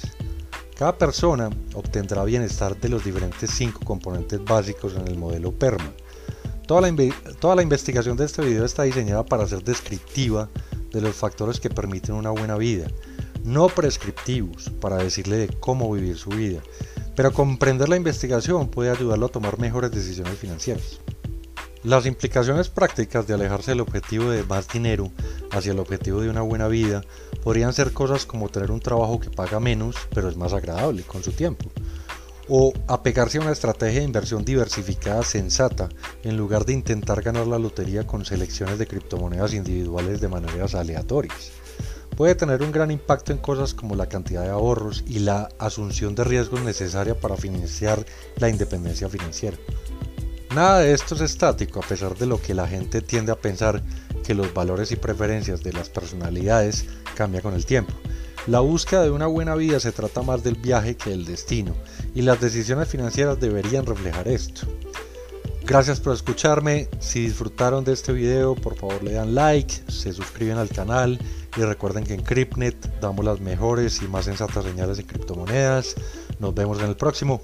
Cada 0.76 0.96
persona 0.96 1.50
obtendrá 1.74 2.22
bienestar 2.24 2.80
de 2.80 2.88
los 2.88 3.04
diferentes 3.04 3.50
cinco 3.50 3.80
componentes 3.84 4.42
básicos 4.44 4.94
en 4.94 5.08
el 5.08 5.18
modelo 5.18 5.52
PERMA. 5.52 5.92
Toda 6.66 6.82
la, 6.82 6.94
toda 7.40 7.56
la 7.56 7.62
investigación 7.62 8.16
de 8.16 8.26
este 8.26 8.42
video 8.42 8.64
está 8.64 8.84
diseñada 8.84 9.24
para 9.24 9.46
ser 9.48 9.64
descriptiva 9.64 10.48
de 10.92 11.00
los 11.00 11.16
factores 11.16 11.58
que 11.58 11.70
permiten 11.70 12.14
una 12.14 12.30
buena 12.30 12.56
vida, 12.56 12.86
no 13.42 13.68
prescriptivos 13.68 14.70
para 14.80 14.98
decirle 14.98 15.36
de 15.38 15.48
cómo 15.48 15.90
vivir 15.92 16.16
su 16.16 16.30
vida, 16.30 16.60
pero 17.18 17.32
comprender 17.32 17.88
la 17.88 17.96
investigación 17.96 18.68
puede 18.68 18.92
ayudarlo 18.92 19.26
a 19.26 19.28
tomar 19.28 19.58
mejores 19.58 19.90
decisiones 19.90 20.38
financieras. 20.38 21.00
Las 21.82 22.06
implicaciones 22.06 22.68
prácticas 22.68 23.26
de 23.26 23.34
alejarse 23.34 23.72
del 23.72 23.80
objetivo 23.80 24.30
de 24.30 24.44
más 24.44 24.68
dinero 24.68 25.10
hacia 25.50 25.72
el 25.72 25.80
objetivo 25.80 26.20
de 26.20 26.30
una 26.30 26.42
buena 26.42 26.68
vida 26.68 27.02
podrían 27.42 27.72
ser 27.72 27.92
cosas 27.92 28.24
como 28.24 28.50
tener 28.50 28.70
un 28.70 28.78
trabajo 28.78 29.18
que 29.18 29.30
paga 29.30 29.58
menos 29.58 29.96
pero 30.14 30.28
es 30.28 30.36
más 30.36 30.52
agradable 30.52 31.02
con 31.02 31.24
su 31.24 31.32
tiempo, 31.32 31.68
o 32.48 32.72
apegarse 32.86 33.38
a 33.38 33.40
una 33.40 33.50
estrategia 33.50 33.98
de 33.98 34.06
inversión 34.06 34.44
diversificada 34.44 35.24
sensata 35.24 35.88
en 36.22 36.36
lugar 36.36 36.66
de 36.66 36.74
intentar 36.74 37.20
ganar 37.22 37.48
la 37.48 37.58
lotería 37.58 38.06
con 38.06 38.24
selecciones 38.24 38.78
de 38.78 38.86
criptomonedas 38.86 39.54
individuales 39.54 40.20
de 40.20 40.28
maneras 40.28 40.76
aleatorias 40.76 41.50
puede 42.18 42.34
tener 42.34 42.64
un 42.64 42.72
gran 42.72 42.90
impacto 42.90 43.30
en 43.30 43.38
cosas 43.38 43.74
como 43.74 43.94
la 43.94 44.08
cantidad 44.08 44.42
de 44.42 44.48
ahorros 44.48 45.04
y 45.06 45.20
la 45.20 45.50
asunción 45.60 46.16
de 46.16 46.24
riesgos 46.24 46.60
necesaria 46.62 47.14
para 47.14 47.36
financiar 47.36 48.04
la 48.38 48.48
independencia 48.48 49.08
financiera. 49.08 49.56
Nada 50.52 50.80
de 50.80 50.94
esto 50.94 51.14
es 51.14 51.20
estático 51.20 51.78
a 51.78 51.86
pesar 51.86 52.16
de 52.16 52.26
lo 52.26 52.42
que 52.42 52.54
la 52.54 52.66
gente 52.66 53.02
tiende 53.02 53.30
a 53.30 53.40
pensar 53.40 53.84
que 54.24 54.34
los 54.34 54.52
valores 54.52 54.90
y 54.90 54.96
preferencias 54.96 55.62
de 55.62 55.72
las 55.72 55.90
personalidades 55.90 56.86
cambian 57.14 57.44
con 57.44 57.54
el 57.54 57.64
tiempo. 57.64 57.92
La 58.48 58.58
búsqueda 58.58 59.04
de 59.04 59.12
una 59.12 59.28
buena 59.28 59.54
vida 59.54 59.78
se 59.78 59.92
trata 59.92 60.22
más 60.22 60.42
del 60.42 60.56
viaje 60.56 60.96
que 60.96 61.10
del 61.10 61.24
destino 61.24 61.76
y 62.16 62.22
las 62.22 62.40
decisiones 62.40 62.88
financieras 62.88 63.38
deberían 63.38 63.86
reflejar 63.86 64.26
esto. 64.26 64.62
Gracias 65.68 66.00
por 66.00 66.14
escucharme, 66.14 66.88
si 66.98 67.20
disfrutaron 67.20 67.84
de 67.84 67.92
este 67.92 68.10
video 68.14 68.54
por 68.54 68.74
favor 68.74 69.04
le 69.04 69.12
dan 69.12 69.34
like, 69.34 69.82
se 69.88 70.14
suscriben 70.14 70.56
al 70.56 70.70
canal 70.70 71.18
y 71.58 71.60
recuerden 71.60 72.04
que 72.04 72.14
en 72.14 72.22
CryptNet 72.22 73.00
damos 73.02 73.22
las 73.22 73.40
mejores 73.40 74.00
y 74.00 74.08
más 74.08 74.24
sensatas 74.24 74.64
señales 74.64 74.96
de 74.96 75.04
criptomonedas. 75.04 75.94
Nos 76.38 76.54
vemos 76.54 76.80
en 76.80 76.86
el 76.86 76.96
próximo. 76.96 77.42